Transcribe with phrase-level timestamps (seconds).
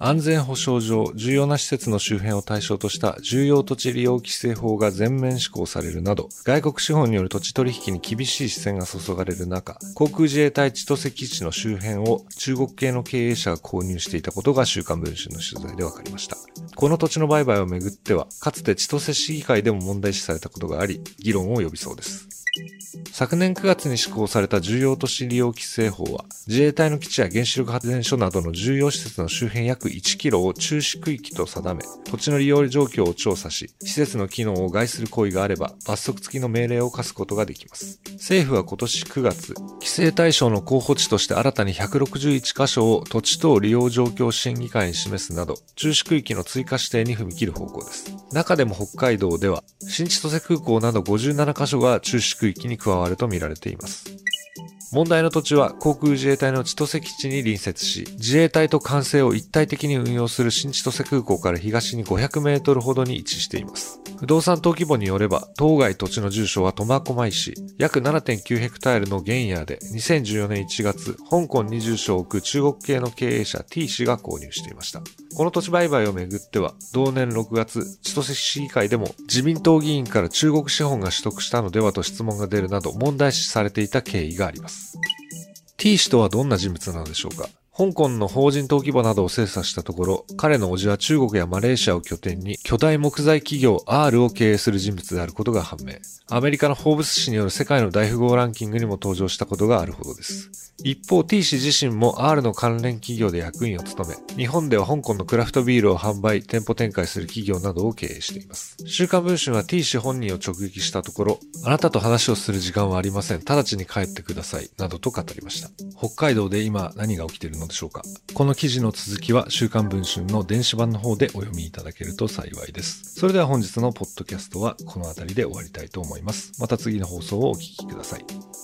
[0.00, 16.36] 安全保障上、重要な施設の周辺を対象とした重要土地利用規制法が全面施行されるなど、外国資本による土地取引に厳しい視線が注がれる中、航空自衛隊千歳基地の周辺を中国系の経営者が購入していたことが週刊文春の取材で分かりました。
[16.76, 22.27] この土地の売買をめぐっては、かつて千歳市議会でも問題視されたことがあり、議論を呼びそうです。
[23.18, 38.00] 昨年9月に施行された重要都市利用規制法は、自衛隊の基地や原子力発電所などの重要施設の周辺約1キロを中止区域と定め、土地の利用状況を調査し、施設の機能を害する行為があれば、罰則付きの命令を課すことができます。
[38.12, 48.14] 政府は今年9月、規制対象の候補地として新たに161カ所を土地等利用状況審議会に示すなど、中止区域の追加指定に踏み切る方向です。
[48.32, 54.27] 中でも北海道では、新千歳空港など57カ所が中止区域に加わると見られています。
[54.90, 64.00] 問題の土地は航空自衛隊の千歳基地に隣接し、自衛隊と管制を一体的に運用する新千歳空港から東に500メートルほどに位置しています。
[64.18, 75.02] 不動産登記簿によれば、当該土地の住所は苫小牧市、約7.9ヘクタールの原野で、2014年1月、香港に住所を置く中国系の経営者 T 氏が購入していました。
[75.36, 84.77] この土地売買をめぐっては、同年6月、千歳市議会でも自民党議員から中国資本が取得したのではと質問が出るなど問題視されていた経緯があります。
[85.76, 87.48] T 氏とはどんな人物なのでしょうか？
[87.78, 95.92] 香港の法人登記簿などを精査したところ、彼の叔父は中国やマレーシアを拠点に巨大木材企業 R を経営する人物であることが判明。
[96.28, 100.50] アメリカのフォーブス誌による世界の大富豪ランキングにも登場したことがあるほどです。
[100.82, 108.76] 一方 T 氏自身も R の関連企業で役員を務め、日本では香港のクラフトビールを販売、店舗展開する企業などを経営しています。
[108.86, 113.40] 週刊文春は T 氏本人を直撃したところ、あなたと話をする時間はありません。
[113.44, 114.68] 直ちに帰ってください。
[114.78, 115.70] などと語りました。
[115.96, 118.02] 北海道で今何が起きているのでしょうか
[118.34, 123.14] この記事の続きは週刊文春の電子版の方でお読みいただけると幸いです。
[123.14, 126.52] それでは本日のポッドキャストはこの辺りで終わりたいと思います。
[126.60, 128.57] また次の放送をお聴きください。